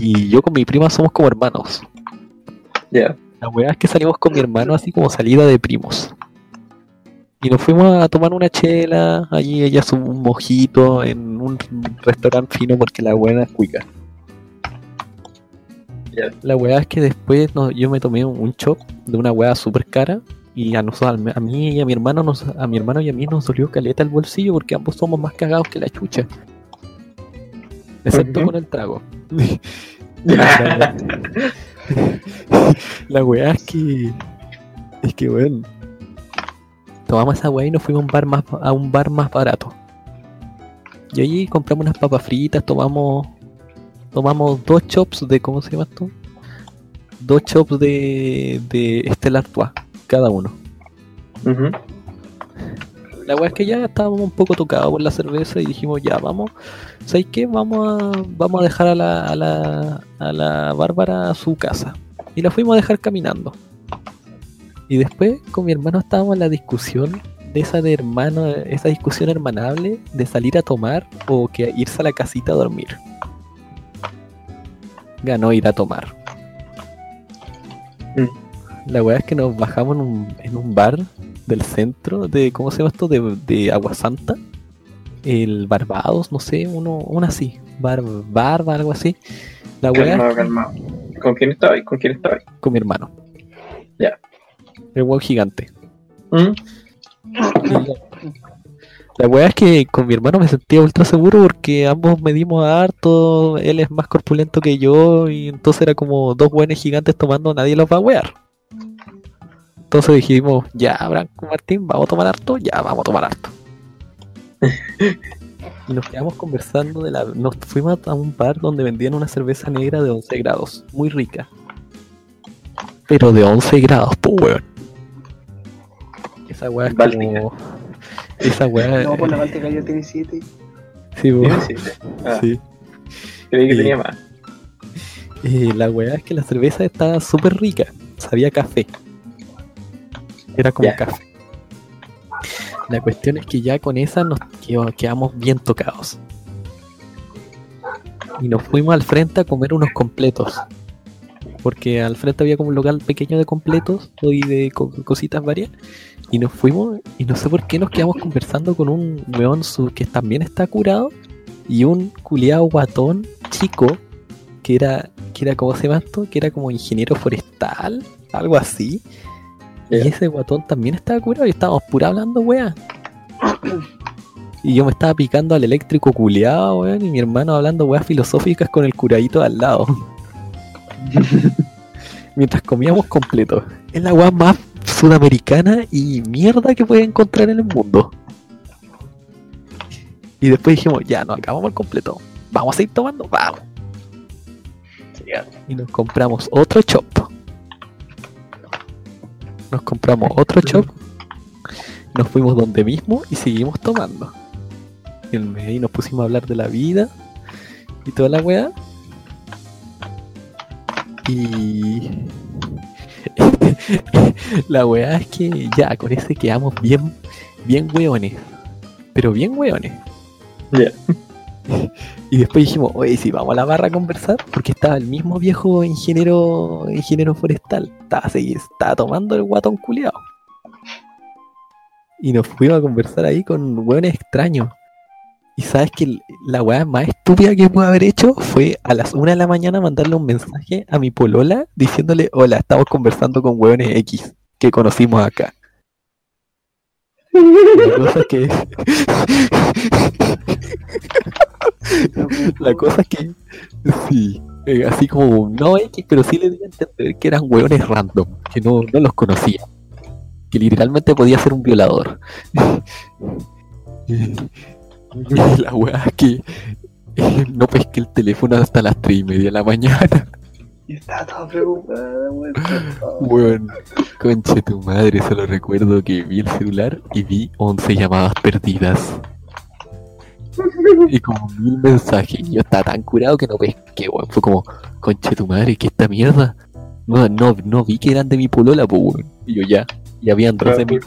y 0.00 0.28
yo 0.28 0.42
con 0.42 0.52
mi 0.52 0.64
prima 0.64 0.88
somos 0.90 1.12
como 1.12 1.28
hermanos. 1.28 1.82
Ya. 2.90 3.16
La 3.40 3.48
weá 3.48 3.70
es 3.70 3.76
que 3.76 3.86
salimos 3.86 4.18
con 4.18 4.32
mi 4.32 4.40
hermano 4.40 4.74
así 4.74 4.90
como 4.92 5.08
salida 5.10 5.46
de 5.46 5.58
primos. 5.58 6.14
Y 7.40 7.50
nos 7.50 7.60
fuimos 7.62 8.02
a 8.02 8.08
tomar 8.08 8.32
una 8.34 8.48
chela, 8.48 9.28
allí 9.30 9.62
ella 9.62 9.80
su 9.82 9.94
un 9.96 10.22
mojito 10.22 11.04
en 11.04 11.40
un 11.40 11.56
restaurante 12.02 12.58
fino 12.58 12.76
porque 12.76 13.00
la 13.02 13.14
buena 13.14 13.44
es 13.44 13.52
cuica. 13.52 13.86
La 16.42 16.56
weá 16.56 16.78
es 16.80 16.86
que 16.88 17.00
después 17.00 17.54
no- 17.54 17.70
yo 17.70 17.88
me 17.90 18.00
tomé 18.00 18.24
un, 18.24 18.38
un 18.40 18.52
chop 18.54 18.78
de 19.06 19.16
una 19.16 19.30
weá 19.30 19.54
súper 19.54 19.84
cara 19.86 20.20
y 20.54 20.74
a 20.74 20.82
nosotros, 20.82 21.20
a 21.36 21.38
mí 21.40 21.70
y 21.70 21.80
a 21.80 21.86
mi 21.86 21.92
hermano 21.92 22.24
nos, 22.24 22.44
a 22.58 22.66
mi 22.66 22.76
hermano 22.76 23.00
y 23.00 23.08
a 23.08 23.12
mí 23.12 23.24
nos 23.26 23.46
dolió 23.46 23.70
caleta 23.70 24.02
el 24.02 24.08
bolsillo 24.08 24.54
porque 24.54 24.74
ambos 24.74 24.96
somos 24.96 25.20
más 25.20 25.32
cagados 25.34 25.68
que 25.68 25.78
la 25.78 25.88
chucha. 25.88 26.26
Excepto 28.08 28.44
con 28.44 28.56
el 28.56 28.66
trago. 28.66 29.02
la, 30.24 30.94
la 33.08 33.24
weá 33.24 33.52
es 33.52 33.62
que. 33.64 34.12
Es 35.02 35.14
que 35.14 35.28
weón. 35.28 35.66
Tomamos 37.06 37.38
esa 37.38 37.50
weá 37.50 37.66
y 37.66 37.70
nos 37.70 37.82
fuimos 37.82 38.02
a 38.02 38.04
un 38.04 38.10
bar 38.10 38.26
más 38.26 38.44
a 38.60 38.72
un 38.72 38.92
bar 38.92 39.10
más 39.10 39.30
barato. 39.30 39.72
Y 41.12 41.22
allí 41.22 41.46
compramos 41.46 41.86
unas 41.86 41.98
papas 41.98 42.22
fritas, 42.22 42.64
tomamos. 42.64 43.26
Tomamos 44.12 44.64
dos 44.64 44.86
chops 44.86 45.26
de. 45.28 45.40
¿cómo 45.40 45.62
se 45.62 45.70
llama 45.70 45.84
esto? 45.84 46.10
Dos 47.20 47.42
chops 47.44 47.78
de. 47.78 48.60
de 48.68 49.10
Stella 49.14 49.40
Artois, 49.40 49.70
cada 50.06 50.30
uno. 50.30 50.52
Ujú. 51.44 51.70
La 53.28 53.36
weá 53.36 53.48
es 53.48 53.52
que 53.52 53.66
ya 53.66 53.84
estábamos 53.84 54.22
un 54.22 54.30
poco 54.30 54.54
tocados 54.54 54.90
por 54.90 55.02
la 55.02 55.10
cerveza 55.10 55.60
y 55.60 55.66
dijimos, 55.66 56.00
ya, 56.00 56.16
vamos, 56.16 56.50
¿sabes 57.04 57.26
qué? 57.30 57.44
Vamos 57.44 58.02
a, 58.02 58.22
vamos 58.26 58.62
a 58.62 58.64
dejar 58.64 58.86
a 58.86 58.94
la, 58.94 59.26
a, 59.26 59.36
la, 59.36 60.00
a 60.18 60.32
la 60.32 60.72
Bárbara 60.72 61.28
a 61.28 61.34
su 61.34 61.54
casa. 61.54 61.92
Y 62.34 62.40
la 62.40 62.50
fuimos 62.50 62.72
a 62.72 62.76
dejar 62.76 62.98
caminando. 62.98 63.52
Y 64.88 64.96
después 64.96 65.42
con 65.50 65.66
mi 65.66 65.72
hermano 65.72 65.98
estábamos 65.98 66.36
en 66.36 66.40
la 66.40 66.48
discusión 66.48 67.20
de 67.52 67.60
esa 67.60 67.82
de 67.82 67.92
hermano, 67.92 68.46
esa 68.46 68.88
discusión 68.88 69.28
hermanable 69.28 70.00
de 70.14 70.24
salir 70.24 70.56
a 70.56 70.62
tomar 70.62 71.06
o 71.26 71.48
que 71.48 71.70
irse 71.76 72.00
a 72.00 72.04
la 72.04 72.12
casita 72.12 72.52
a 72.52 72.54
dormir. 72.54 72.96
Ganó 75.22 75.52
ir 75.52 75.68
a 75.68 75.74
tomar. 75.74 76.16
Mm. 78.16 78.90
La 78.90 79.02
weá 79.02 79.18
es 79.18 79.24
que 79.24 79.34
nos 79.34 79.54
bajamos 79.54 79.96
en 79.96 80.00
un, 80.00 80.34
en 80.38 80.56
un 80.56 80.74
bar 80.74 80.98
del 81.48 81.62
centro 81.62 82.28
de, 82.28 82.52
¿cómo 82.52 82.70
se 82.70 82.78
llama 82.78 82.90
esto? 82.90 83.08
De, 83.08 83.36
de 83.46 83.72
Agua 83.72 83.94
Santa. 83.94 84.34
El 85.24 85.66
Barbados, 85.66 86.30
no 86.30 86.38
sé, 86.38 86.66
uno, 86.68 86.98
uno 86.98 87.26
así. 87.26 87.58
Bar, 87.80 88.02
Barba, 88.02 88.74
algo 88.74 88.92
así. 88.92 89.16
La 89.80 89.92
Calmado, 89.92 90.34
calmado. 90.34 90.72
¿Con 91.20 91.34
quién 91.34 91.50
estaba 91.50 91.74
ahí? 91.74 91.84
¿Con 91.84 91.98
quién 91.98 92.14
estaba 92.14 92.36
ahí? 92.36 92.42
con 92.60 92.72
mi 92.72 92.78
hermano. 92.78 93.10
Ya. 93.98 94.18
El 94.94 95.02
weón 95.02 95.20
gigante. 95.20 95.68
¿Mm? 96.30 96.52
La 99.18 99.26
weá 99.26 99.48
es 99.48 99.54
que 99.54 99.86
con 99.86 100.06
mi 100.06 100.14
hermano 100.14 100.38
me 100.38 100.46
sentía 100.46 100.80
ultra 100.80 101.04
seguro 101.04 101.42
porque 101.42 101.88
ambos 101.88 102.22
medimos 102.22 102.64
harto, 102.64 103.58
él 103.58 103.80
es 103.80 103.90
más 103.90 104.06
corpulento 104.06 104.60
que 104.60 104.78
yo 104.78 105.28
y 105.28 105.48
entonces 105.48 105.82
era 105.82 105.94
como 105.94 106.34
dos 106.36 106.50
buenos 106.50 106.80
gigantes 106.80 107.16
tomando, 107.16 107.52
nadie 107.52 107.74
los 107.74 107.90
va 107.90 107.96
a 107.96 108.00
wear. 108.00 108.32
Entonces 109.88 110.16
dijimos, 110.16 110.66
ya, 110.74 110.96
Branco 111.08 111.46
Martín, 111.46 111.86
vamos 111.86 112.04
a 112.06 112.08
tomar 112.10 112.26
harto, 112.26 112.58
ya, 112.58 112.82
vamos 112.82 113.00
a 113.00 113.04
tomar 113.04 113.24
harto. 113.24 113.48
y 115.88 115.92
nos 115.94 116.06
quedamos 116.08 116.34
conversando 116.34 117.02
de 117.02 117.10
la... 117.10 117.24
Nos 117.34 117.56
fuimos 117.66 117.98
a 118.06 118.12
un 118.12 118.34
bar 118.36 118.60
donde 118.60 118.84
vendían 118.84 119.14
una 119.14 119.26
cerveza 119.28 119.70
negra 119.70 120.02
de 120.02 120.10
11 120.10 120.38
grados, 120.38 120.84
muy 120.92 121.08
rica. 121.08 121.48
Pero 123.06 123.32
de 123.32 123.42
11 123.44 123.80
grados, 123.80 124.14
pues 124.20 124.34
weón. 124.42 124.64
Esa 126.50 126.68
weá 126.68 126.88
es 126.88 126.94
Báltica. 126.94 127.24
como... 127.40 127.52
Esa 128.38 128.66
weá... 128.66 129.04
No, 129.04 129.16
por 129.16 129.30
la 129.30 129.38
Báltica 129.38 129.70
ya 129.70 129.80
tiene 129.82 130.02
7. 130.02 130.40
Sí, 131.20 131.32
po. 131.32 131.40
¿Tiene 131.40 131.60
siete? 131.66 131.92
Ah, 132.26 132.38
Sí. 132.42 132.60
creí 133.50 133.68
que 133.68 133.72
Sí. 133.72 133.78
tenía 133.78 133.96
más. 133.96 134.18
Eh, 135.44 135.72
la 135.74 135.88
weá 135.90 136.14
es 136.16 136.22
que 136.24 136.34
la 136.34 136.42
cerveza 136.42 136.84
estaba 136.84 137.18
súper 137.20 137.56
rica. 137.56 137.86
Sabía 138.18 138.50
café. 138.50 138.86
Era 140.58 140.72
como 140.72 140.88
Ya. 140.88 140.96
café. 140.96 141.24
La 142.88 143.00
cuestión 143.00 143.36
es 143.38 143.46
que 143.46 143.60
ya 143.60 143.78
con 143.78 143.96
esa 143.96 144.24
nos 144.24 144.38
quedamos 144.96 145.38
bien 145.38 145.58
tocados. 145.58 146.18
Y 148.40 148.48
nos 148.48 148.62
fuimos 148.62 148.92
al 148.94 149.02
frente 149.02 149.40
a 149.40 149.44
comer 149.44 149.72
unos 149.74 149.90
completos. 149.92 150.54
Porque 151.62 152.02
al 152.02 152.16
frente 152.16 152.44
había 152.44 152.56
como 152.56 152.68
un 152.70 152.74
local 152.74 152.98
pequeño 153.04 153.36
de 153.38 153.44
completos 153.44 154.10
y 154.22 154.46
de 154.46 154.70
co- 154.70 154.90
cositas 155.04 155.42
varias. 155.44 155.70
Y 156.30 156.38
nos 156.38 156.52
fuimos 156.52 157.00
y 157.18 157.24
no 157.24 157.36
sé 157.36 157.48
por 157.48 157.66
qué 157.66 157.78
nos 157.78 157.90
quedamos 157.90 158.16
conversando 158.20 158.74
con 158.74 158.88
un 158.88 159.24
weón 159.28 159.62
que 159.94 160.04
también 160.06 160.42
está 160.42 160.66
curado. 160.66 161.10
Y 161.68 161.84
un 161.84 162.10
culiado 162.22 162.64
guatón 162.64 163.26
chico 163.50 163.98
que 164.62 164.74
era, 164.76 165.10
que 165.34 165.44
era, 165.44 165.54
¿cómo 165.56 165.74
se 165.76 165.84
llama 165.88 165.98
esto? 166.04 166.26
Que 166.30 166.38
era 166.38 166.50
como 166.50 166.70
ingeniero 166.70 167.14
forestal, 167.16 168.02
algo 168.32 168.56
así. 168.56 169.02
Y 169.90 169.96
ese 169.96 170.28
guatón 170.28 170.66
también 170.66 170.94
estaba 170.94 171.20
curado 171.20 171.46
y 171.46 171.50
estábamos 171.50 171.82
pura 171.84 172.08
hablando, 172.08 172.40
weá. 172.40 172.74
Y 174.62 174.74
yo 174.74 174.84
me 174.84 174.90
estaba 174.90 175.14
picando 175.14 175.54
al 175.54 175.64
eléctrico 175.64 176.12
culeado, 176.12 176.80
weón, 176.80 177.02
y 177.02 177.10
mi 177.10 177.18
hermano 177.20 177.54
hablando 177.54 177.86
weas 177.86 178.04
filosóficas 178.04 178.68
con 178.68 178.84
el 178.84 178.94
curadito 178.94 179.42
al 179.42 179.56
lado. 179.58 179.86
Mientras 182.36 182.62
comíamos 182.62 183.06
completo. 183.06 183.64
Es 183.92 184.02
la 184.02 184.12
weá 184.12 184.30
más 184.30 184.58
sudamericana 184.84 185.84
y 185.90 186.22
mierda 186.22 186.74
que 186.74 186.84
puedes 186.84 187.06
encontrar 187.06 187.50
en 187.50 187.60
el 187.60 187.64
mundo. 187.64 188.10
Y 190.40 190.50
después 190.50 190.76
dijimos, 190.76 191.02
ya, 191.04 191.24
nos 191.24 191.38
acabamos 191.38 191.68
el 191.68 191.74
completo. 191.74 192.18
Vamos 192.52 192.74
a 192.74 192.76
seguir 192.76 192.94
tomando, 192.94 193.28
vamos. 193.28 193.60
Y 195.68 195.74
nos 195.74 195.90
compramos 195.90 196.48
otro 196.50 196.80
chop. 196.82 197.04
Nos 199.70 199.82
compramos 199.82 200.30
otro 200.36 200.60
chop. 200.60 200.86
Nos 202.14 202.28
fuimos 202.28 202.56
donde 202.56 202.84
mismo 202.84 203.22
y 203.30 203.36
seguimos 203.36 203.78
tomando. 203.80 204.32
Y 205.30 205.38
medio 205.38 205.82
nos 205.82 205.90
pusimos 205.90 206.20
a 206.20 206.24
hablar 206.24 206.46
de 206.46 206.54
la 206.54 206.68
vida 206.68 207.08
y 208.06 208.12
toda 208.12 208.28
la 208.28 208.40
weá. 208.40 208.70
Y 211.28 212.10
la 214.68 214.86
weá 214.86 215.18
es 215.18 215.26
que 215.26 215.68
ya 215.76 215.94
con 215.96 216.12
ese 216.12 216.34
quedamos 216.34 216.74
bien, 216.80 217.14
bien 217.66 217.88
weones. 217.94 218.34
Pero 219.12 219.32
bien 219.32 219.58
weones. 219.58 219.92
Ya. 220.72 220.92
Y 222.30 222.38
después 222.38 222.66
dijimos, 222.66 222.92
oye, 222.94 223.16
si 223.16 223.30
vamos 223.30 223.52
a 223.52 223.56
la 223.56 223.64
barra 223.64 223.86
a 223.86 223.90
conversar, 223.90 224.36
porque 224.52 224.72
estaba 224.72 224.96
el 224.96 225.06
mismo 225.06 225.38
viejo 225.38 225.82
ingeniero, 225.82 226.84
ingeniero 226.90 227.34
forestal, 227.34 227.90
estaba, 228.02 228.30
estaba 228.34 228.96
tomando 228.96 229.34
el 229.34 229.44
guatón 229.44 229.78
culiado. 229.78 230.12
Y 232.20 232.32
nos 232.32 232.46
fuimos 232.46 232.78
a 232.78 232.82
conversar 232.82 233.24
ahí 233.24 233.44
con 233.44 233.78
hueones 233.78 234.14
extraños. 234.14 234.68
Y 235.56 235.62
sabes 235.62 235.90
que 235.90 236.18
la 236.46 236.62
weá 236.62 236.84
más 236.84 237.08
estúpida 237.08 237.56
que 237.56 237.70
pude 237.70 237.86
haber 237.86 238.04
hecho 238.04 238.34
fue 238.34 238.78
a 238.84 238.94
las 238.94 239.14
una 239.14 239.32
de 239.32 239.36
la 239.36 239.46
mañana 239.46 239.80
mandarle 239.80 240.14
un 240.14 240.26
mensaje 240.26 240.84
a 240.88 240.98
mi 240.98 241.10
polola 241.10 241.66
diciéndole, 241.74 242.28
hola, 242.32 242.58
estamos 242.58 242.84
conversando 242.84 243.42
con 243.42 243.54
hueones 243.56 243.96
X 243.96 244.34
que 244.58 244.70
conocimos 244.70 245.24
acá. 245.24 245.54
La 247.32 247.96
cosa 247.96 248.24
La 252.60 252.74
cosa 252.74 253.02
es 253.02 253.08
que, 253.08 253.30
sí, 254.08 254.40
eh, 254.66 254.84
así 254.84 255.06
como, 255.08 255.48
no 255.48 255.78
X, 255.78 256.04
pero 256.08 256.22
sí 256.22 256.38
le 256.38 256.50
di 256.50 256.58
a 256.62 256.66
entender 256.66 257.16
que 257.18 257.28
eran 257.28 257.42
hueones 257.44 257.86
random, 257.86 258.26
que 258.52 258.60
no, 258.60 258.82
no 258.92 259.00
los 259.00 259.12
conocía. 259.14 259.62
Que 260.50 260.58
literalmente 260.58 261.14
podía 261.14 261.38
ser 261.38 261.52
un 261.52 261.62
violador. 261.62 262.20
la 265.58 265.74
weá 265.74 266.04
es 266.06 266.12
que 266.14 266.42
eh, 267.16 267.44
no 267.52 267.66
pesqué 267.66 268.00
el 268.00 268.08
teléfono 268.08 268.56
hasta 268.56 268.82
las 268.82 269.00
3 269.00 269.18
y 269.18 269.24
media 269.24 269.44
de 269.44 269.50
la 269.50 269.64
mañana. 269.64 270.28
Y 270.86 270.94
estaba 270.94 271.26
toda 271.26 271.48
preocupada, 271.48 272.30
weón. 272.30 272.54
Weón, 273.20 273.68
conche 274.18 274.62
tu 274.62 274.80
madre, 274.82 275.20
solo 275.20 275.44
recuerdo 275.44 276.02
que 276.02 276.22
vi 276.22 276.40
el 276.40 276.48
celular 276.48 277.02
y 277.12 277.22
vi 277.24 277.50
11 277.58 277.94
llamadas 277.94 278.32
perdidas. 278.42 279.20
Y 281.08 281.20
como 281.20 281.48
mil 281.58 281.78
mensajes. 281.78 282.40
Y 282.40 282.54
yo 282.54 282.60
estaba 282.60 282.84
tan 282.84 283.02
curado 283.02 283.36
que 283.36 283.46
no 283.46 283.56
pesqué, 283.56 284.08
weón. 284.08 284.28
Fue 284.30 284.42
como, 284.42 284.62
conche 285.00 285.34
tu 285.36 285.46
madre, 285.46 285.76
¿qué 285.76 285.88
esta 285.88 286.08
mierda? 286.08 286.56
No, 287.06 287.28
no, 287.28 287.56
no 287.64 287.84
vi 287.84 287.98
que 287.98 288.10
eran 288.10 288.28
de 288.28 288.36
mi 288.36 288.48
polola, 288.48 288.86
pues, 288.86 289.02
weón. 289.02 289.26
Y 289.46 289.54
yo 289.54 289.62
ya, 289.66 289.86
y 290.20 290.30
habían 290.30 290.56
dos 290.56 290.76
de 290.76 290.86
mi 290.86 290.98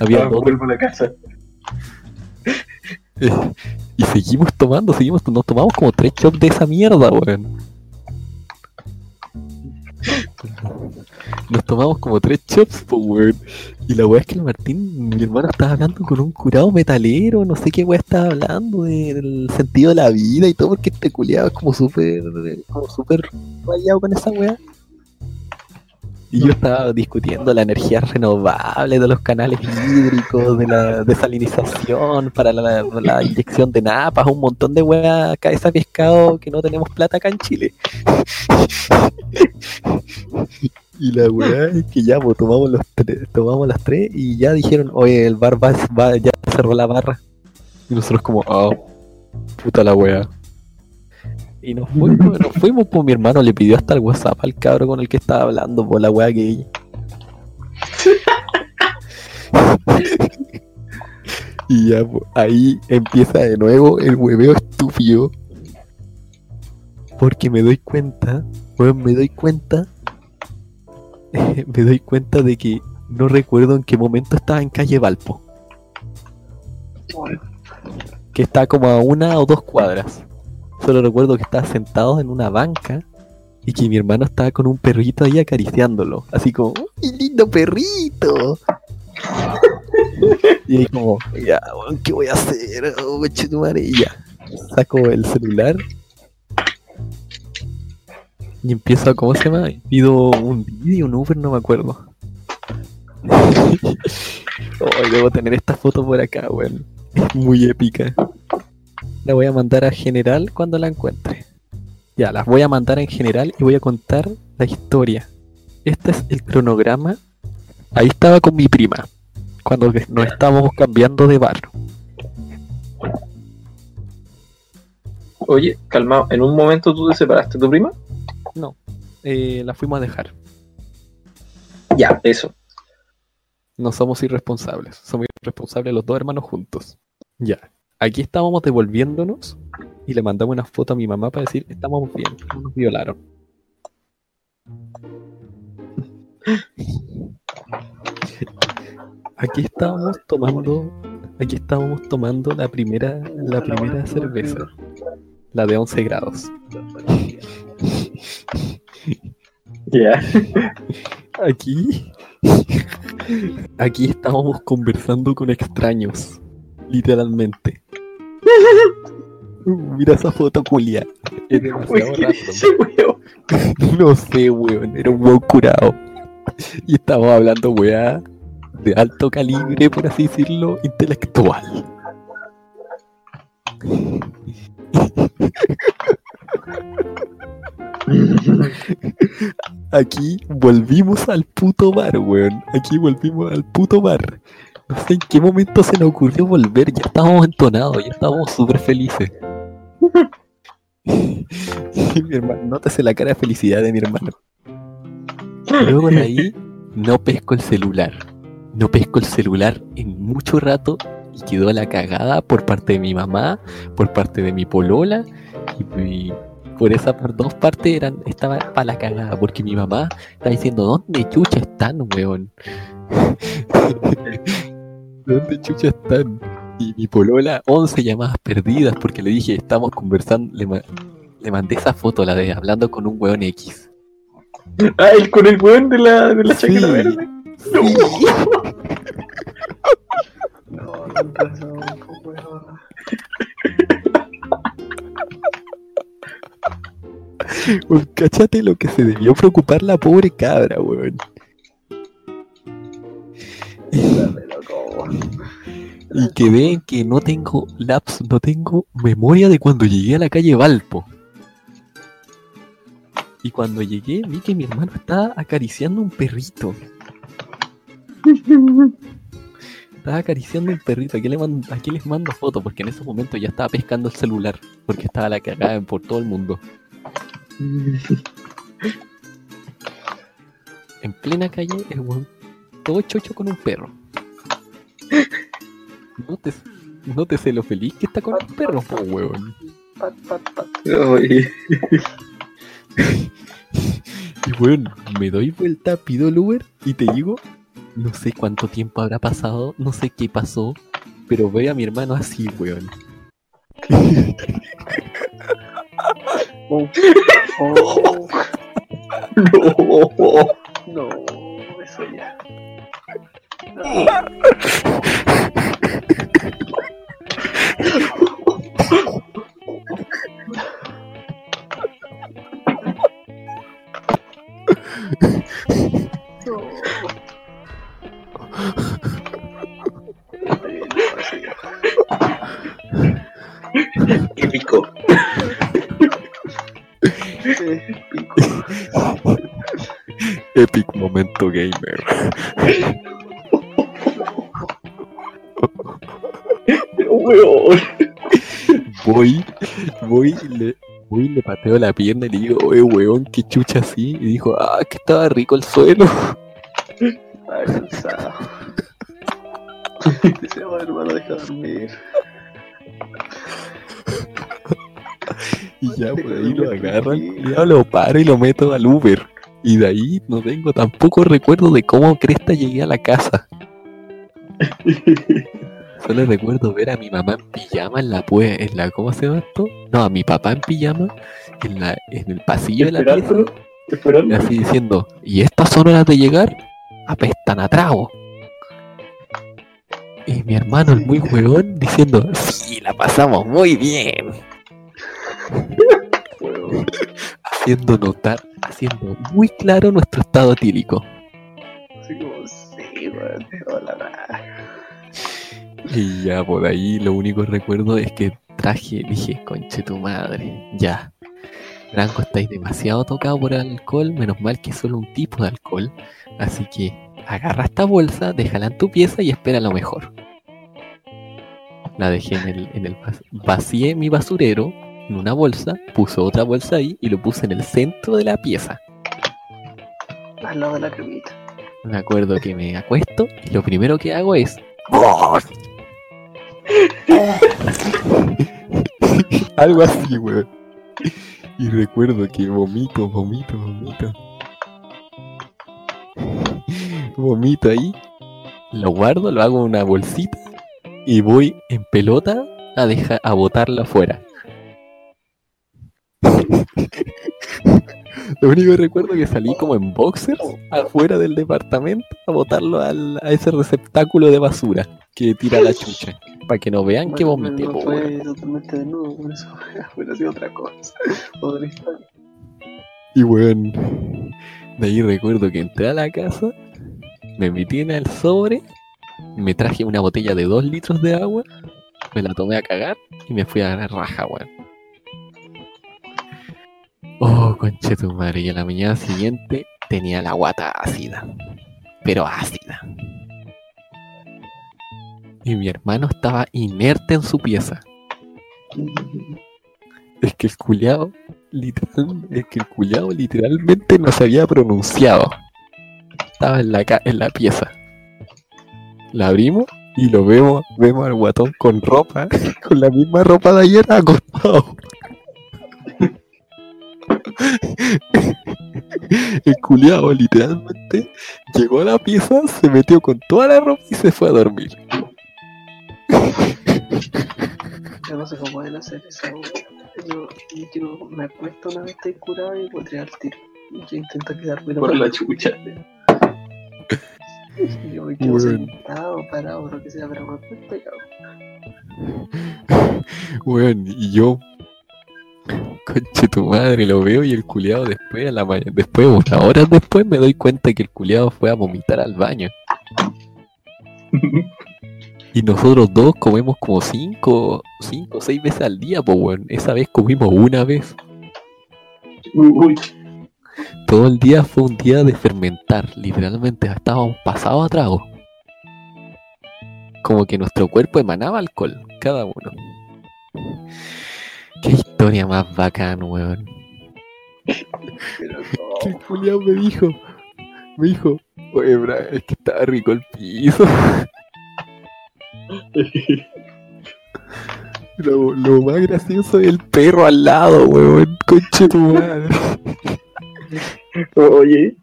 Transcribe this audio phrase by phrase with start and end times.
[0.00, 1.12] Había dos vuelvo a la casa.
[3.96, 7.58] y seguimos tomando, seguimos, nos tomamos como tres chops de esa mierda, weón.
[11.50, 13.34] Nos tomamos como tres chops, po, weón.
[13.88, 17.44] Y la weá es que el Martín, mi hermano, estaba hablando con un curado metalero,
[17.44, 20.90] no sé qué weá estaba hablando de- del sentido de la vida y todo, porque
[20.90, 22.22] este culiado es como súper,
[22.68, 23.22] como súper
[23.66, 24.56] rayado con esa weá.
[26.30, 32.52] Y yo estaba discutiendo la energía renovable de los canales hídricos, de la desalinización, para
[32.52, 37.16] la, la inyección de napas, un montón de weá cabeza pescado que no tenemos plata
[37.16, 37.72] acá en Chile.
[41.08, 44.52] Y la weá es que ya, pues tomamos, los tres, tomamos las tres y ya
[44.52, 47.18] dijeron, oye, el bar va, va- ya cerró la barra.
[47.88, 48.74] Y nosotros como, oh,
[49.62, 50.28] puta la weá.
[51.62, 54.86] Y nos fuimos, nos fuimos, pues mi hermano le pidió hasta el WhatsApp al cabro
[54.86, 56.66] con el que estaba hablando, por la weá que
[61.70, 65.30] Y ya, pues, ahí empieza de nuevo el hueveo estúpido.
[67.18, 68.44] Porque me doy cuenta,
[68.78, 69.86] weón, me doy cuenta
[71.66, 75.40] me doy cuenta de que no recuerdo en qué momento estaba en calle Valpo,
[78.32, 80.24] que está como a una o dos cuadras.
[80.84, 83.02] Solo recuerdo que estaba sentado en una banca
[83.64, 88.58] y que mi hermano estaba con un perrito ahí acariciándolo, así como, ¡Uy, lindo perrito!
[90.68, 91.60] y ahí como, ya,
[92.04, 92.94] ¿qué voy a hacer?
[93.04, 94.16] Oh, conchetumare", y ya.
[94.74, 95.76] Saco el celular
[98.62, 99.68] y empiezo a, ¿cómo se llama?
[99.88, 102.06] Pido un vídeo, un Uber, no me acuerdo.
[104.80, 106.84] oh, debo tener esta foto por acá, weón.
[107.14, 108.14] Es muy épica.
[109.24, 111.44] La voy a mandar a general cuando la encuentre.
[112.16, 114.28] Ya, las voy a mandar en general y voy a contar
[114.58, 115.28] la historia.
[115.84, 117.16] Este es el cronograma.
[117.94, 119.06] Ahí estaba con mi prima.
[119.62, 121.60] Cuando nos estábamos cambiando de bar.
[125.38, 127.90] Oye, calmado, ¿en un momento tú te separaste de tu prima?
[129.22, 130.34] Eh, la fuimos a dejar.
[131.96, 132.54] Ya, eso.
[133.76, 134.96] No somos irresponsables.
[134.96, 136.98] Somos irresponsables los dos hermanos juntos.
[137.38, 137.70] Ya.
[138.00, 139.58] Aquí estábamos devolviéndonos
[140.06, 143.16] y le mandamos una foto a mi mamá para decir, estamos bien, no nos violaron.
[149.36, 150.90] Aquí estábamos tomando,
[151.38, 154.66] aquí estábamos tomando la primera, la primera cerveza,
[155.52, 156.50] la de 11 grados.
[159.86, 160.20] Ya.
[161.42, 162.12] Aquí,
[163.78, 166.40] aquí estábamos conversando con extraños,
[166.88, 167.82] literalmente.
[169.64, 171.06] Uh, Mira esa foto, Julia.
[171.48, 173.18] Es demasiado weón.
[173.98, 174.96] No sé, weón.
[174.96, 175.94] Era un weón curado.
[176.86, 178.22] Y estábamos hablando, weá,
[178.82, 181.84] de alto calibre, por así decirlo, intelectual.
[189.92, 192.62] Aquí volvimos al puto bar, weón.
[192.74, 194.40] Aquí volvimos al puto bar.
[194.88, 196.92] No sé en qué momento se nos ocurrió volver.
[196.92, 199.30] Ya estábamos entonados, ya estábamos súper felices.
[201.04, 204.30] mi hermano, nótese la cara de felicidad de mi hermano.
[205.70, 206.54] Luego de ahí,
[206.94, 208.12] no pesco el celular.
[208.74, 210.96] No pesco el celular en mucho rato
[211.34, 213.60] y quedó la cagada por parte de mi mamá,
[213.96, 215.24] por parte de mi polola
[215.78, 216.32] y, y
[216.78, 221.28] por esas dos partes eran, estaba para la cagada porque mi mamá estaba diciendo, ¿dónde
[221.28, 222.50] chucha están, weón?
[225.26, 226.40] ¿Dónde chucha están?
[226.78, 230.82] Y mi polola, 11 llamadas perdidas porque le dije, estamos conversando, le, ma-
[231.40, 233.90] le mandé esa foto, la de hablando con un weón X.
[234.96, 236.68] Ah, el con el weón de la, de la Sí.
[236.68, 237.28] chaqueta verde.
[240.70, 240.82] no,
[241.14, 242.62] con razón, po, weón.
[247.88, 251.16] Weón, Cáchate lo que se debió preocupar la pobre cabra, weón.
[256.14, 260.28] Y que ven que no tengo laps, no tengo memoria de cuando llegué a la
[260.28, 261.04] calle Valpo.
[263.42, 266.74] Y cuando llegué vi que mi hermano estaba acariciando un perrito.
[269.96, 271.18] Estaba acariciando un perrito.
[271.18, 274.14] Aquí, le mando, aquí les mando fotos porque en ese momento ya estaba pescando el
[274.14, 274.58] celular.
[274.86, 276.58] Porque estaba la cagada por todo el mundo.
[281.00, 282.26] En plena calle, el weón
[282.88, 283.90] todo chocho con un perro.
[286.26, 286.62] Nótese,
[287.04, 289.54] nótese lo feliz que está con el perro, po, weón.
[294.46, 294.88] Y weón,
[295.20, 297.36] me doy vuelta, pido el Uber y te digo,
[297.94, 300.72] no sé cuánto tiempo habrá pasado, no sé qué pasó,
[301.28, 302.88] pero veo a mi hermano así, weón.
[307.60, 308.28] No.
[310.86, 311.08] No,
[311.82, 312.38] eso ya.
[313.74, 314.06] No.
[351.28, 354.16] y le pateo la pierna y le digo, oye weón, qué chucha así.
[354.20, 356.06] Y dijo, ah, que estaba rico el suelo.
[357.00, 358.32] Ay, cansado.
[360.40, 361.90] Dice, "Oh, hermano, deja de dormir.
[365.80, 369.26] Y ya por ahí lo agarran, y ya lo paro y lo meto al Uber.
[369.62, 373.48] Y de ahí no tengo tampoco recuerdo de cómo cresta llegué a la casa.
[376.06, 379.26] Solo recuerdo ver a mi mamá en pijama en la pue en la ¿cómo se
[379.26, 379.66] llama esto?
[379.92, 381.08] No, a mi papá en pijama
[381.62, 383.34] en la en el pasillo de la pieza,
[383.88, 384.36] Esperando.
[384.36, 386.54] así diciendo, ¿y estas son horas de llegar?
[387.06, 388.10] Apestan a trago.
[390.26, 394.30] Y mi hermano, el muy huevón, diciendo, sí, la pasamos muy bien.
[397.42, 401.02] Haciendo notar, haciendo muy claro nuestro estado etílico.
[402.00, 403.46] Así como, sí, weón.
[403.66, 404.47] Hola, nada.
[405.94, 410.70] Y ya por ahí lo único que recuerdo es que traje, dije, conche tu madre,
[410.76, 411.12] ya.
[411.92, 415.48] Franco, estáis demasiado tocado por el alcohol, menos mal que es solo un tipo de
[415.48, 415.90] alcohol.
[416.38, 416.92] Así que
[417.26, 420.12] agarra esta bolsa, déjala en tu pieza y espera lo mejor.
[421.96, 422.96] La dejé en el, en el
[423.32, 424.72] vacié mi basurero
[425.08, 428.36] en una bolsa, puse otra bolsa ahí y lo puse en el centro de la
[428.36, 428.78] pieza.
[430.44, 431.30] Al lado de la cremita.
[431.84, 434.56] Me acuerdo que me acuesto y lo primero que hago es.
[439.56, 440.48] Algo así, weón.
[441.58, 444.12] Y recuerdo que vomito, vomito, vomito.
[447.16, 447.92] Vomito ahí.
[448.72, 450.38] Lo guardo, lo hago en una bolsita
[451.06, 452.44] y voy en pelota
[452.76, 454.22] a dejar a botarla afuera.
[458.42, 460.38] Lo único que recuerdo es que salí como en boxers
[460.70, 466.18] afuera del departamento a botarlo al- a ese receptáculo de basura que tira la chucha.
[466.48, 469.46] Para que no vean que Bueno, vomité, no fue totalmente desnudo, por eso
[469.96, 470.94] hubiera sido otra cosa.
[471.42, 472.08] Otra historia.
[473.14, 473.72] Y weón,
[474.78, 476.50] de ahí recuerdo que entré a la casa,
[477.38, 478.62] me metí en el sobre,
[479.36, 481.42] me traje una botella de 2 litros de agua,
[482.14, 482.96] me la tomé a cagar
[483.28, 484.48] y me fui a la raja, weón.
[487.20, 491.26] Oh, conche tu madre, y a la mañana siguiente tenía la guata ácida,
[492.04, 492.80] pero ácida.
[495.48, 497.80] Y mi hermano estaba inerte en su pieza.
[500.20, 501.10] Es que el culiao,
[501.50, 505.30] literal, es que el culiao literalmente no se había pronunciado.
[506.30, 507.70] Estaba en la, en la pieza.
[509.14, 509.64] La abrimos
[509.96, 512.28] y lo vemos, vemos al guatón con ropa,
[512.68, 514.76] con la misma ropa de ayer acostado.
[519.46, 521.10] El culiao literalmente
[521.54, 524.76] llegó a la pieza, se metió con toda la ropa y se fue a dormir.
[528.08, 529.30] Yo no sé cómo pueden hacer esa.
[530.06, 530.28] Yo,
[530.74, 533.36] yo me acuesto una vez estoy curado y podría al tiro.
[533.70, 535.50] Yo intento quedarme Por la chucha.
[537.92, 540.96] Yo me quedo sentado, parado, lo que sea, pero me acuesto y cago.
[543.44, 544.38] Weón, y yo,
[545.86, 549.68] conche tu madre, lo veo y el culiado después, a la mañana, después, unas horas
[549.68, 552.48] después, me doy cuenta que el culiado fue a vomitar al baño.
[555.34, 559.44] Y nosotros dos comemos como cinco, cinco o seis veces al día, pues weón.
[559.48, 560.96] Esa vez comimos una vez.
[562.34, 562.74] Uy,
[563.86, 568.06] Todo el día fue un día de fermentar, literalmente estábamos pasados a trago.
[570.02, 572.50] Como que nuestro cuerpo emanaba alcohol, cada uno.
[574.62, 576.44] Qué historia más bacán, weón.
[577.46, 579.88] El culiao me dijo,
[580.76, 581.18] me dijo,
[581.54, 583.64] oye, bra, es que estaba rico el piso.
[587.98, 591.16] Lo, lo más gracioso es el perro al lado, weón.
[591.26, 592.28] Conche tu madre.
[594.14, 594.76] Oye.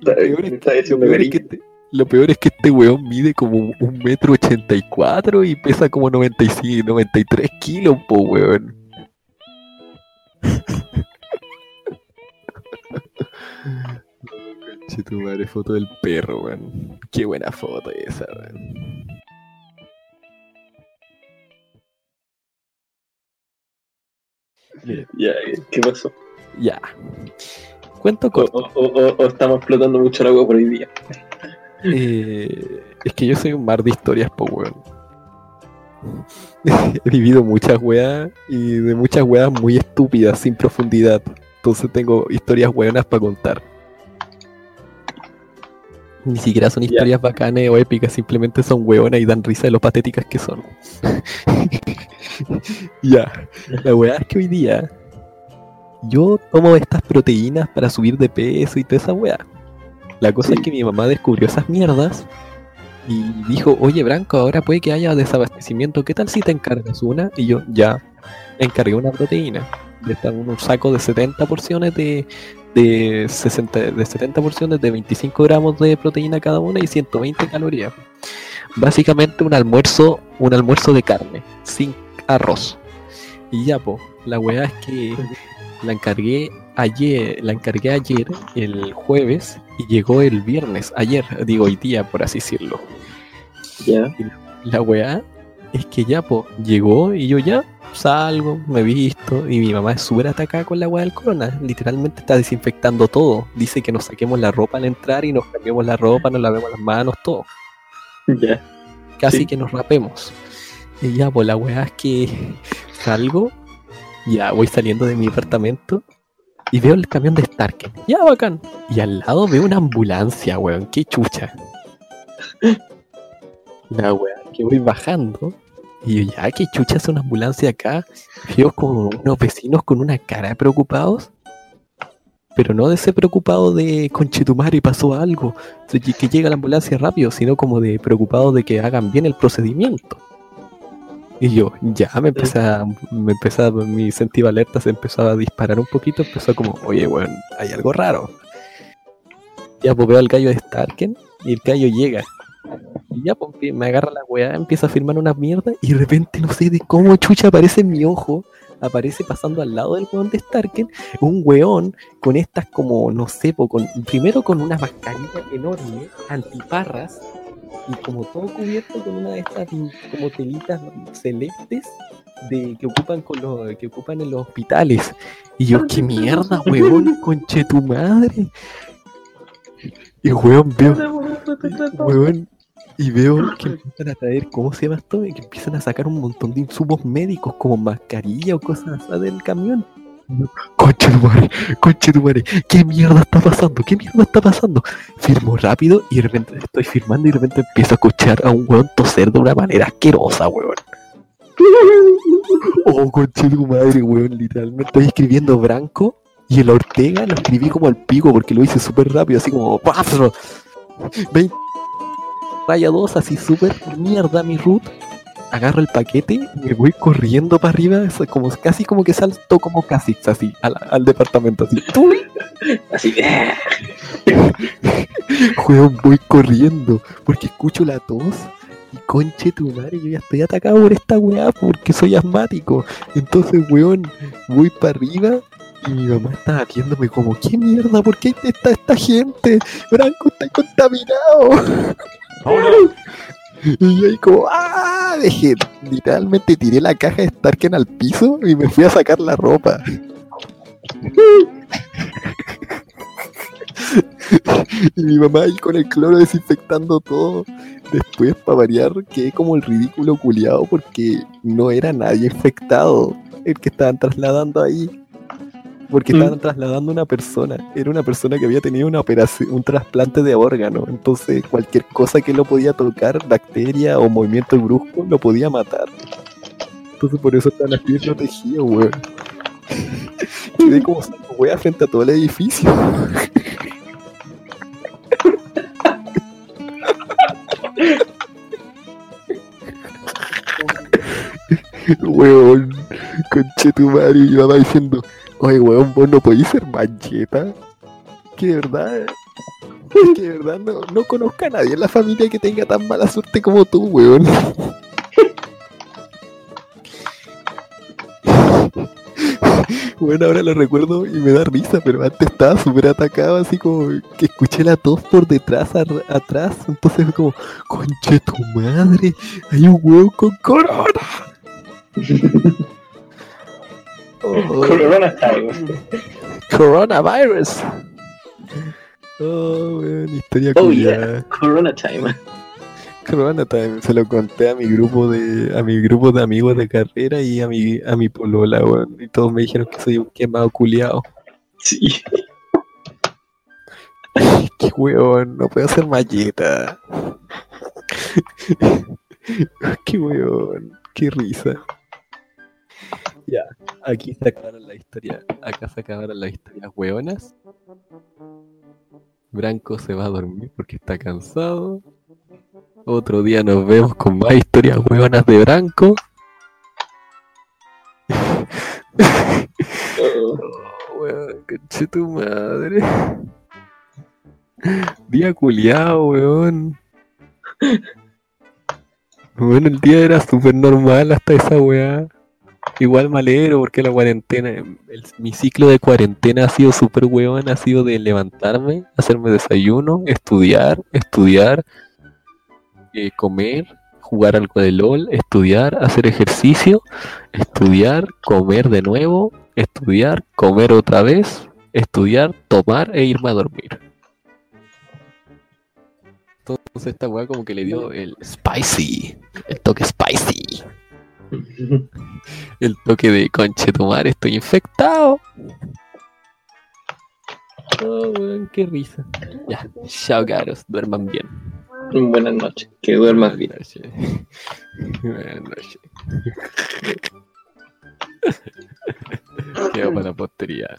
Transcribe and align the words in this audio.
Lo 0.00 0.12
Está, 0.12 0.16
peor 0.16 0.44
es 0.46 0.52
está 0.52 0.70
que- 0.72 0.78
diciendo 0.82 1.06
lo 1.06 1.10
peor 1.12 1.20
es 1.22 1.30
que 1.30 1.36
este- 1.38 1.60
lo 1.92 2.06
peor 2.06 2.30
es 2.30 2.38
que 2.38 2.48
este 2.48 2.70
weón 2.70 3.06
mide 3.08 3.34
como 3.34 3.72
un 3.78 3.98
metro 4.02 4.32
ochenta 4.32 4.74
y 4.74 4.82
cuatro 4.88 5.44
y 5.44 5.54
pesa 5.54 5.88
como 5.88 6.10
95, 6.10 6.88
93 6.88 7.48
kilos, 7.60 7.96
po 8.08 8.20
weón. 8.22 8.74
Conche 14.86 15.02
tu 15.02 15.20
madre, 15.20 15.46
foto 15.46 15.72
del 15.72 15.88
perro, 16.02 16.42
weón. 16.42 16.98
Qué 17.10 17.24
buena 17.24 17.50
foto 17.50 17.90
esa, 17.90 18.26
weón. 18.36 19.06
Ya, 25.16 25.32
¿qué 25.70 25.80
pasó? 25.80 26.12
ya. 26.60 26.80
Cuento 28.00 28.26
O, 28.26 28.30
corto. 28.30 28.58
o- 28.74 28.86
o- 28.86 29.16
o 29.16 29.26
estamos 29.26 29.56
explotando 29.58 29.98
mucho 29.98 30.22
el 30.22 30.28
agua 30.30 30.46
por 30.46 30.56
hoy 30.56 30.64
día. 30.68 30.88
Eh, 31.84 32.82
es 33.04 33.12
que 33.14 33.26
yo 33.26 33.36
soy 33.36 33.52
un 33.54 33.64
mar 33.64 33.82
de 33.82 33.90
historias, 33.90 34.30
po, 34.30 34.44
weón. 34.46 34.74
He 37.04 37.10
vivido 37.10 37.42
muchas 37.42 37.78
weas 37.80 38.30
y 38.48 38.72
de 38.74 38.94
muchas 38.94 39.22
weas 39.22 39.50
muy 39.50 39.76
estúpidas, 39.78 40.38
sin 40.38 40.54
profundidad. 40.54 41.22
Entonces 41.56 41.90
tengo 41.92 42.26
historias 42.28 42.70
weonas 42.74 43.04
para 43.06 43.20
contar. 43.20 43.62
Ni 46.34 46.38
siquiera 46.38 46.70
son 46.70 46.82
historias 46.82 47.20
bacanas 47.20 47.68
o 47.68 47.76
épicas, 47.76 48.12
simplemente 48.12 48.62
son 48.62 48.82
weonas 48.84 49.20
y 49.20 49.24
dan 49.24 49.42
risa 49.44 49.62
de 49.62 49.70
lo 49.72 49.80
patéticas 49.80 50.24
que 50.26 50.38
son. 50.38 50.62
ya, 53.02 53.30
la 53.84 53.94
wea 53.94 54.16
es 54.16 54.26
que 54.26 54.38
hoy 54.38 54.48
día 54.48 54.90
yo 56.04 56.38
tomo 56.52 56.76
estas 56.76 57.02
proteínas 57.02 57.68
para 57.68 57.88
subir 57.90 58.16
de 58.18 58.28
peso 58.28 58.78
y 58.78 58.84
toda 58.84 58.96
esa 58.96 59.12
wea. 59.12 59.38
La 60.20 60.32
cosa 60.32 60.48
Sí. 60.48 60.54
es 60.54 60.60
que 60.60 60.70
mi 60.70 60.84
mamá 60.84 61.06
descubrió 61.06 61.48
esas 61.48 61.68
mierdas 61.68 62.26
y 63.08 63.22
dijo, 63.48 63.76
oye 63.80 64.02
Branco, 64.02 64.38
ahora 64.38 64.62
puede 64.62 64.80
que 64.80 64.92
haya 64.92 65.14
desabastecimiento, 65.14 66.04
¿qué 66.04 66.14
tal 66.14 66.28
si 66.28 66.40
te 66.40 66.52
encargas 66.52 67.02
una? 67.02 67.30
Y 67.36 67.46
yo, 67.46 67.62
ya, 67.68 68.02
encargué 68.58 68.94
una 68.94 69.12
proteína. 69.12 69.66
Un 70.24 70.58
saco 70.58 70.92
de 70.92 70.98
70 70.98 71.46
porciones 71.46 71.94
de, 71.94 72.26
de, 72.74 73.26
60, 73.28 73.92
de 73.92 74.06
70 74.06 74.40
porciones 74.42 74.80
de 74.80 74.90
25 74.90 75.42
gramos 75.44 75.78
de 75.78 75.96
proteína 75.96 76.40
cada 76.40 76.58
una 76.58 76.80
y 76.80 76.86
120 76.86 77.48
calorías. 77.48 77.92
Básicamente 78.76 79.44
un 79.44 79.54
almuerzo, 79.54 80.20
un 80.38 80.52
almuerzo 80.52 80.92
de 80.92 81.02
carne, 81.02 81.42
sin 81.62 81.94
arroz. 82.26 82.76
Y 83.50 83.64
ya, 83.66 83.78
po, 83.78 84.00
la 84.24 84.38
weá 84.40 84.64
es 84.64 84.72
que 84.84 85.16
la 85.82 85.92
encargué 85.92 86.50
ayer, 86.76 87.38
la 87.42 87.52
encargué 87.52 87.90
ayer, 87.90 88.26
el 88.56 88.92
jueves, 88.92 89.58
y 89.78 89.86
llegó 89.86 90.22
el 90.22 90.42
viernes, 90.42 90.92
ayer, 90.96 91.24
digo 91.46 91.66
hoy 91.66 91.76
día, 91.76 92.10
por 92.10 92.22
así 92.22 92.38
decirlo. 92.38 92.80
Ya. 93.86 94.14
La 94.64 94.80
weá 94.80 95.22
es 95.72 95.86
que 95.86 96.04
ya, 96.04 96.22
po, 96.22 96.46
llegó 96.64 97.14
y 97.14 97.28
yo 97.28 97.38
ya 97.38 97.64
salgo, 97.94 98.60
me 98.66 98.82
visto, 98.82 99.48
y 99.48 99.60
mi 99.60 99.72
mamá 99.72 99.92
es 99.92 100.02
súper 100.02 100.28
atacada 100.28 100.64
con 100.64 100.78
la 100.80 100.88
weá 100.88 101.04
del 101.04 101.14
corona. 101.14 101.58
Literalmente 101.62 102.20
está 102.20 102.36
desinfectando 102.36 103.08
todo. 103.08 103.46
Dice 103.54 103.80
que 103.82 103.92
nos 103.92 104.04
saquemos 104.06 104.38
la 104.38 104.50
ropa 104.52 104.78
al 104.78 104.84
entrar 104.84 105.24
y 105.24 105.32
nos 105.32 105.46
cambiemos 105.46 105.84
la 105.86 105.96
ropa, 105.96 106.30
nos 106.30 106.40
lavemos 106.40 106.70
las 106.70 106.80
manos, 106.80 107.14
todo. 107.24 107.44
Ya. 108.26 108.62
Casi 109.18 109.38
Sí. 109.38 109.46
que 109.46 109.56
nos 109.56 109.70
rapemos. 109.72 110.32
Y 111.00 111.14
ya, 111.14 111.30
pues 111.30 111.46
la 111.46 111.56
weá 111.56 111.84
es 111.84 111.92
que 111.92 112.28
salgo, 112.92 113.50
ya 114.26 114.52
voy 114.52 114.66
saliendo 114.66 115.04
de 115.06 115.14
mi 115.16 115.26
departamento 115.26 116.02
y 116.72 116.80
veo 116.80 116.94
el 116.94 117.06
camión 117.08 117.34
de 117.34 117.42
Starken. 117.42 117.92
Ya, 118.08 118.22
bacán. 118.24 118.60
Y 118.90 119.00
al 119.00 119.20
lado 119.20 119.46
veo 119.46 119.64
una 119.64 119.76
ambulancia, 119.76 120.58
weón. 120.58 120.86
Qué 120.86 121.04
chucha. 121.04 121.52
La 123.90 124.12
weá 124.12 124.34
que 124.56 124.64
voy 124.64 124.78
bajando 124.78 125.52
y 126.06 126.24
yo, 126.26 126.32
ya, 126.36 126.50
qué 126.50 126.66
chucha 126.72 126.96
es 126.96 127.08
una 127.08 127.20
ambulancia 127.20 127.70
acá. 127.70 128.04
Veo 128.56 128.70
como 128.72 129.08
unos 129.08 129.38
vecinos 129.38 129.82
con 129.84 130.00
una 130.00 130.18
cara 130.18 130.48
de 130.50 130.54
preocupados. 130.56 131.30
Pero 132.56 132.72
no 132.72 132.88
de 132.88 132.94
ese 132.94 133.12
preocupado 133.12 133.72
de 133.72 134.08
conchetumare 134.10 134.80
pasó 134.80 135.14
algo, 135.14 135.56
que 135.90 135.98
que 136.00 136.28
llega 136.28 136.48
la 136.48 136.54
ambulancia 136.54 136.96
rápido, 136.96 137.32
sino 137.32 137.56
como 137.56 137.80
de 137.80 137.98
preocupado 137.98 138.52
de 138.52 138.62
que 138.62 138.78
hagan 138.78 139.10
bien 139.10 139.26
el 139.26 139.34
procedimiento. 139.34 140.16
Y 141.40 141.48
yo, 141.52 141.72
ya 141.82 142.08
me 142.22 142.28
empecé 142.28 142.60
a, 142.60 142.84
me 143.10 143.32
empecé 143.32 143.64
a- 143.64 143.70
mi 143.72 144.12
sentido 144.12 144.46
alerta 144.48 144.80
se 144.80 144.90
empezó 144.90 145.22
a 145.22 145.36
disparar 145.36 145.80
un 145.80 145.86
poquito, 145.90 146.22
empezó 146.22 146.54
como, 146.54 146.78
oye, 146.86 147.08
weón, 147.08 147.34
hay 147.58 147.72
algo 147.72 147.92
raro. 147.92 148.30
Ya 149.82 149.94
pues 149.96 150.06
veo 150.06 150.18
al 150.18 150.28
gallo 150.28 150.48
de 150.50 150.58
Starken 150.58 151.16
y 151.44 151.54
el 151.54 151.60
gallo 151.64 151.88
llega. 151.88 152.22
Y 153.14 153.22
ya 153.24 153.34
pues 153.34 153.54
me 153.72 153.86
agarra 153.86 154.10
la 154.10 154.24
weá, 154.28 154.54
empieza 154.54 154.86
a 154.86 154.90
firmar 154.90 155.18
una 155.18 155.34
mierda 155.34 155.72
y 155.80 155.92
de 155.92 155.98
repente 155.98 156.40
no 156.40 156.48
sé 156.52 156.70
de 156.70 156.80
cómo 156.80 157.16
chucha 157.16 157.48
aparece 157.48 157.82
en 157.82 157.90
mi 157.90 158.04
ojo, 158.04 158.44
aparece 158.80 159.24
pasando 159.24 159.62
al 159.62 159.74
lado 159.74 159.94
del 159.94 160.06
weón 160.12 160.30
de 160.30 160.38
Starken, 160.38 160.88
un 161.20 161.42
weón 161.44 161.96
con 162.20 162.36
estas 162.36 162.66
como, 162.66 163.10
no 163.10 163.28
sé, 163.28 163.52
po, 163.52 163.68
con, 163.68 163.86
primero 164.06 164.42
con 164.42 164.60
una 164.60 164.78
mascarilla 164.78 165.44
enorme, 165.52 166.08
antiparras, 166.28 167.20
y 167.88 167.94
como 168.02 168.24
todo 168.24 168.46
cubierto 168.46 169.02
con 169.02 169.16
una 169.16 169.30
de 169.30 169.40
estas 169.40 169.68
como 169.68 170.30
telitas 170.30 170.80
celestes 171.12 171.86
de 172.50 172.76
que 172.78 172.86
ocupan 172.86 173.22
con 173.22 173.40
los 173.40 173.76
que 173.76 173.86
ocupan 173.86 174.20
en 174.20 174.30
los 174.30 174.42
hospitales. 174.42 175.14
Y 175.58 175.66
yo, 175.66 175.86
qué 175.86 176.02
mierda, 176.02 176.62
weón, 176.66 177.20
conche 177.20 177.64
tu 177.64 177.80
madre. 177.82 178.48
Y 180.22 180.32
weón, 180.32 180.74
veo, 180.76 181.20
weón, 181.98 182.48
y 182.96 183.10
veo 183.10 183.54
que 183.58 183.70
empiezan 183.70 184.08
a 184.08 184.14
traer, 184.14 184.48
¿cómo 184.50 184.72
se 184.72 184.82
llama 184.86 184.96
esto? 184.96 185.24
Y 185.24 185.32
que 185.32 185.42
empiezan 185.42 185.74
a 185.76 185.80
sacar 185.80 186.06
un 186.06 186.20
montón 186.20 186.52
de 186.54 186.60
insumos 186.60 187.04
médicos 187.04 187.54
como 187.58 187.76
mascarilla 187.76 188.54
o 188.54 188.60
cosas 188.60 189.00
así 189.00 189.20
del 189.20 189.42
camión. 189.42 189.84
Conche 190.76 191.10
tu 191.10 191.18
madre, 191.18 191.50
conche 191.80 192.12
tu 192.12 192.22
madre, 192.22 192.44
¿qué 192.68 192.84
mierda 192.84 193.20
está 193.20 193.40
pasando? 193.40 193.82
¿Qué 193.84 193.94
mierda 193.96 194.22
está 194.22 194.40
pasando? 194.40 194.82
Firmo 195.18 195.56
rápido 195.56 196.02
y 196.10 196.16
de 196.16 196.22
repente 196.22 196.56
estoy 196.56 196.84
firmando 196.84 197.28
y 197.28 197.30
de 197.30 197.38
repente 197.38 197.60
empiezo 197.60 197.92
a 197.92 197.96
escuchar 197.96 198.46
a 198.46 198.50
un 198.50 198.64
weón 198.66 198.88
toser 198.96 199.30
de 199.30 199.38
una 199.38 199.54
manera 199.54 199.86
asquerosa, 199.86 200.48
weón. 200.48 200.76
Oh, 202.86 203.10
conche 203.10 203.48
tu 203.48 203.66
madre, 203.66 204.02
weón, 204.02 204.36
literalmente 204.36 204.84
estoy 204.84 205.06
escribiendo 205.06 205.58
Branco 205.58 206.22
y 206.48 206.60
el 206.60 206.70
Ortega 206.70 207.26
lo 207.26 207.34
escribí 207.34 207.68
como 207.70 207.86
al 207.86 207.96
pico 207.96 208.32
porque 208.32 208.54
lo 208.54 208.62
hice 208.62 208.78
súper 208.78 209.12
rápido, 209.12 209.38
así 209.38 209.50
como 209.50 209.78
¡paf! 209.78 210.20
20 211.32 211.54
raya 212.68 212.88
2, 212.88 213.16
así 213.16 213.36
súper 213.36 213.74
mierda 213.96 214.42
mi 214.42 214.56
root. 214.56 214.82
Agarro 215.50 215.80
el 215.80 215.86
paquete 215.86 216.48
me 216.62 216.74
voy 216.74 216.92
corriendo 216.92 217.58
para 217.58 217.70
arriba, 217.70 218.02
eso 218.02 218.26
como, 218.26 218.50
casi 218.50 218.84
como 218.84 219.04
que 219.04 219.12
salto 219.12 219.58
como 219.60 219.82
casi 219.82 220.16
así, 220.26 220.52
al, 220.62 220.74
al 220.90 221.04
departamento, 221.04 221.64
así. 221.64 221.82
Así. 222.90 223.14
Weón, 225.68 225.98
voy 226.02 226.18
corriendo 226.18 227.02
porque 227.24 227.46
escucho 227.46 227.84
la 227.84 227.98
tos 227.98 228.34
y 228.92 228.96
conche 229.06 229.52
tu 229.52 229.70
madre, 229.70 230.00
yo 230.00 230.08
ya 230.08 230.18
estoy 230.18 230.42
atacado 230.42 230.80
por 230.80 230.92
esta 230.92 231.18
weá 231.18 231.52
porque 231.52 231.92
soy 231.92 232.14
asmático. 232.14 232.84
Entonces, 233.14 233.64
weón, 233.70 234.10
voy 234.48 234.70
para 234.70 234.90
arriba 234.90 235.40
y 235.86 235.90
mi 235.90 236.06
mamá 236.06 236.32
estaba 236.32 236.64
viéndome 236.64 237.08
como, 237.08 237.34
¿qué 237.38 237.58
mierda? 237.58 238.02
¿Por 238.02 238.16
qué 238.16 238.34
está 238.42 238.70
esta 238.70 238.96
gente? 238.96 239.58
Branco 239.90 240.28
está 240.28 240.48
contaminado. 240.48 241.96
Y 243.80 244.04
ahí 244.04 244.18
como, 244.18 244.46
¡ah! 244.50 245.16
Dejé, 245.20 245.54
literalmente 245.90 246.56
tiré 246.56 246.80
la 246.80 246.94
caja 246.94 247.22
de 247.22 247.28
Starken 247.28 247.74
al 247.74 247.86
piso 247.86 248.38
y 248.42 248.54
me 248.56 248.68
fui 248.68 248.84
a 248.84 248.90
sacar 248.90 249.20
la 249.20 249.36
ropa. 249.36 249.82
y 254.96 255.02
mi 255.02 255.18
mamá 255.18 255.42
ahí 255.42 255.56
con 255.56 255.76
el 255.76 255.88
cloro 255.88 256.18
desinfectando 256.18 257.00
todo. 257.00 257.44
Después, 257.92 258.34
para 258.44 258.58
variar, 258.58 258.92
quedé 259.04 259.30
como 259.32 259.56
el 259.56 259.62
ridículo 259.62 260.16
culiado 260.16 260.64
porque 260.64 261.22
no 261.42 261.70
era 261.70 261.92
nadie 261.92 262.26
infectado 262.26 263.16
el 263.44 263.54
que 263.54 263.68
estaban 263.68 263.98
trasladando 263.98 264.62
ahí. 264.62 265.03
Porque 265.94 266.12
Mm. 266.12 266.16
estaban 266.16 266.40
trasladando 266.40 266.90
una 266.90 267.04
persona. 267.04 267.56
Era 267.76 267.88
una 267.88 268.02
persona 268.02 268.36
que 268.36 268.46
había 268.46 268.60
tenido 268.60 268.88
una 268.88 268.98
operación, 268.98 269.52
un 269.52 269.62
trasplante 269.62 270.24
de 270.24 270.34
órgano. 270.34 270.86
Entonces, 270.88 271.44
cualquier 271.48 271.84
cosa 271.84 272.20
que 272.20 272.32
lo 272.32 272.44
podía 272.44 272.72
tocar, 272.72 273.24
bacteria 273.28 274.00
o 274.00 274.08
movimiento 274.08 274.58
brusco, 274.58 275.06
lo 275.08 275.18
podía 275.20 275.48
matar. 275.50 275.84
Entonces, 276.94 277.20
por 277.20 277.36
eso 277.36 277.48
estaban 277.48 277.74
así 277.74 277.96
protegidos, 278.00 278.64
weón. 278.68 278.90
Quedé 280.58 280.82
como 280.82 281.00
saco 281.00 281.32
wea 281.38 281.56
frente 281.56 281.84
a 281.84 281.86
todo 281.86 282.02
el 282.02 282.10
edificio. 282.10 282.68
Weón, 292.00 292.70
conche 293.30 293.72
tu 293.72 293.90
madre, 293.90 294.18
y 294.18 294.22
mi 294.30 294.36
mamá 294.36 294.54
diciendo, 294.56 295.02
oye 295.44 295.60
weón, 295.60 295.92
vos 295.94 296.08
no 296.08 296.20
podís 296.20 296.48
ser 296.48 296.66
mancheta. 296.66 297.52
Que 298.36 298.46
de 298.46 298.54
verdad, 298.56 299.02
es 299.02 300.10
que 300.14 300.22
de 300.22 300.38
verdad 300.38 300.58
no, 300.58 300.80
no 300.92 301.04
conozco 301.04 301.44
a 301.44 301.50
nadie 301.50 301.74
en 301.74 301.80
la 301.80 301.88
familia 301.88 302.28
que 302.28 302.38
tenga 302.38 302.64
tan 302.64 302.88
mala 302.88 303.06
suerte 303.06 303.40
como 303.42 303.64
tú, 303.64 303.84
weón. 303.84 304.26
Bueno, 310.00 310.26
ahora 310.26 310.42
lo 310.42 310.52
recuerdo 310.52 311.06
y 311.06 311.12
me 311.12 311.32
da 311.32 311.44
risa, 311.44 311.80
pero 311.82 312.02
antes 312.02 312.28
estaba 312.28 312.60
súper 312.60 312.88
atacado, 312.88 313.36
así 313.36 313.56
como 313.56 313.88
que 314.18 314.26
escuché 314.26 314.62
la 314.62 314.76
tos 314.76 315.00
por 315.00 315.26
detrás, 315.26 315.70
atrás, 316.08 316.56
entonces 316.68 317.06
fue 317.06 317.14
como, 317.14 317.34
conche 317.68 318.20
tu 318.20 318.34
madre, 318.54 319.14
hay 319.50 319.66
un 319.66 319.78
huevo 319.82 320.10
con 320.10 320.36
corona. 320.42 320.84
Oh, 324.24 324.60
Corona 324.66 325.14
algo. 325.22 325.50
coronavirus. 326.50 327.58
Oh, 329.20 329.78
weón, 329.80 330.08
historia 330.14 330.52
Oh, 330.56 330.64
culiada. 330.64 331.22
Corona 331.28 331.74
time. 331.74 332.14
Corona 333.08 333.44
time, 333.44 333.82
se 333.82 333.92
lo 333.92 334.06
conté 334.06 334.48
a 334.48 334.54
mi 334.54 334.64
grupo 334.64 335.10
de 335.10 335.56
a 335.58 335.62
mi 335.62 335.78
grupo 335.82 336.10
de 336.10 336.22
amigos 336.22 336.56
de 336.56 336.68
carrera 336.68 337.20
y 337.20 337.40
a 337.42 337.48
mi 337.48 337.78
a 337.86 337.96
mi 337.96 338.08
polola, 338.08 338.64
weón, 338.64 338.96
y 338.98 339.08
todos 339.08 339.30
me 339.32 339.42
dijeron 339.42 339.68
que 339.70 339.78
soy 339.80 339.98
un 339.98 340.06
quemado 340.06 340.48
culiado. 340.50 341.02
Sí. 341.58 342.02
Qué 344.58 344.70
weón, 344.76 345.36
no 345.36 345.48
puedo 345.48 345.66
hacer 345.66 345.86
malleta. 345.86 346.80
qué 349.84 349.98
weón, 349.98 350.72
qué 350.94 351.10
risa. 351.10 351.62
Aquí 353.86 354.14
se 354.14 354.28
acabaron 354.30 354.66
la 354.66 354.74
historia, 354.74 355.22
acá 355.42 355.68
se 355.68 355.80
acabaron 355.80 356.18
las 356.18 356.32
historias 356.32 356.72
weonas. 356.74 357.34
Branco 359.30 359.78
se 359.78 359.92
va 359.94 360.06
a 360.06 360.08
dormir 360.08 360.50
porque 360.56 360.76
está 360.76 360.96
cansado. 360.96 361.82
Otro 362.86 363.22
día 363.22 363.42
nos 363.42 363.66
vemos 363.66 363.94
con 363.94 364.18
más 364.18 364.32
historias 364.34 364.78
hueonas 364.88 365.26
de 365.26 365.38
Branco. 365.38 365.94
Oh, 369.96 370.38
Oh, 370.38 371.00
weón, 371.00 371.44
conche 371.48 371.86
tu 371.86 372.08
madre. 372.08 372.80
Día 375.08 375.32
culiao, 375.34 376.06
weón. 376.10 376.78
Bueno, 379.36 379.68
el 379.68 379.80
día 379.80 379.98
era 380.04 380.20
súper 380.20 380.54
normal 380.54 381.12
hasta 381.12 381.34
esa 381.34 381.60
weá. 381.60 382.06
Igual 382.80 383.08
malero 383.08 383.60
porque 383.60 383.82
la 383.82 383.90
cuarentena, 383.92 384.48
el- 384.50 385.04
mi 385.18 385.32
ciclo 385.32 385.68
de 385.68 385.78
cuarentena 385.78 386.44
ha 386.44 386.48
sido 386.48 386.72
súper 386.72 387.04
weón, 387.06 387.48
ha 387.48 387.56
sido 387.56 387.84
de 387.84 387.98
levantarme, 387.98 388.84
hacerme 388.96 389.30
desayuno, 389.30 390.02
estudiar, 390.06 390.82
estudiar, 390.92 391.64
eh, 392.92 393.10
comer, 393.16 393.66
jugar 394.00 394.36
algo 394.36 394.60
de 394.60 394.72
estudiar, 395.10 395.78
hacer 395.82 396.06
ejercicio, 396.06 396.82
estudiar, 397.32 398.06
comer 398.22 398.68
de 398.68 398.82
nuevo, 398.82 399.32
estudiar, 399.56 400.24
comer 400.34 400.72
otra 400.72 401.02
vez, 401.02 401.48
estudiar, 401.72 402.34
tomar 402.48 402.90
e 402.94 403.04
irme 403.04 403.30
a 403.30 403.34
dormir. 403.34 403.80
Entonces 406.38 406.92
esta 406.92 407.08
weá 407.08 407.26
como 407.26 407.44
que 407.44 407.54
le 407.54 407.64
dio 407.64 407.92
el 407.92 408.14
spicy, 408.22 409.16
el 409.48 409.60
toque 409.60 409.84
spicy, 409.84 410.62
el 412.60 412.76
toque 412.84 413.10
de 413.10 413.28
conche 413.30 413.72
tomar, 413.72 414.06
estoy 414.06 414.34
infectado. 414.34 415.20
Oh, 417.82 418.12
weón, 418.18 418.48
qué 418.52 418.66
risa. 418.66 419.04
Ya, 419.48 419.68
chao 419.86 420.24
caros, 420.24 420.64
duerman 420.68 421.06
bien. 421.06 421.28
Buenas 421.92 422.34
noches. 422.34 422.70
Que 422.82 422.94
duermas 422.94 423.36
bien. 423.36 423.50
Buenas 423.50 423.74
noches. 423.74 424.26
Buenas 425.02 425.42
noches. 425.42 425.78
Quedo 429.74 429.92
para 429.92 430.06
la 430.06 430.12
posteridad. 430.14 430.78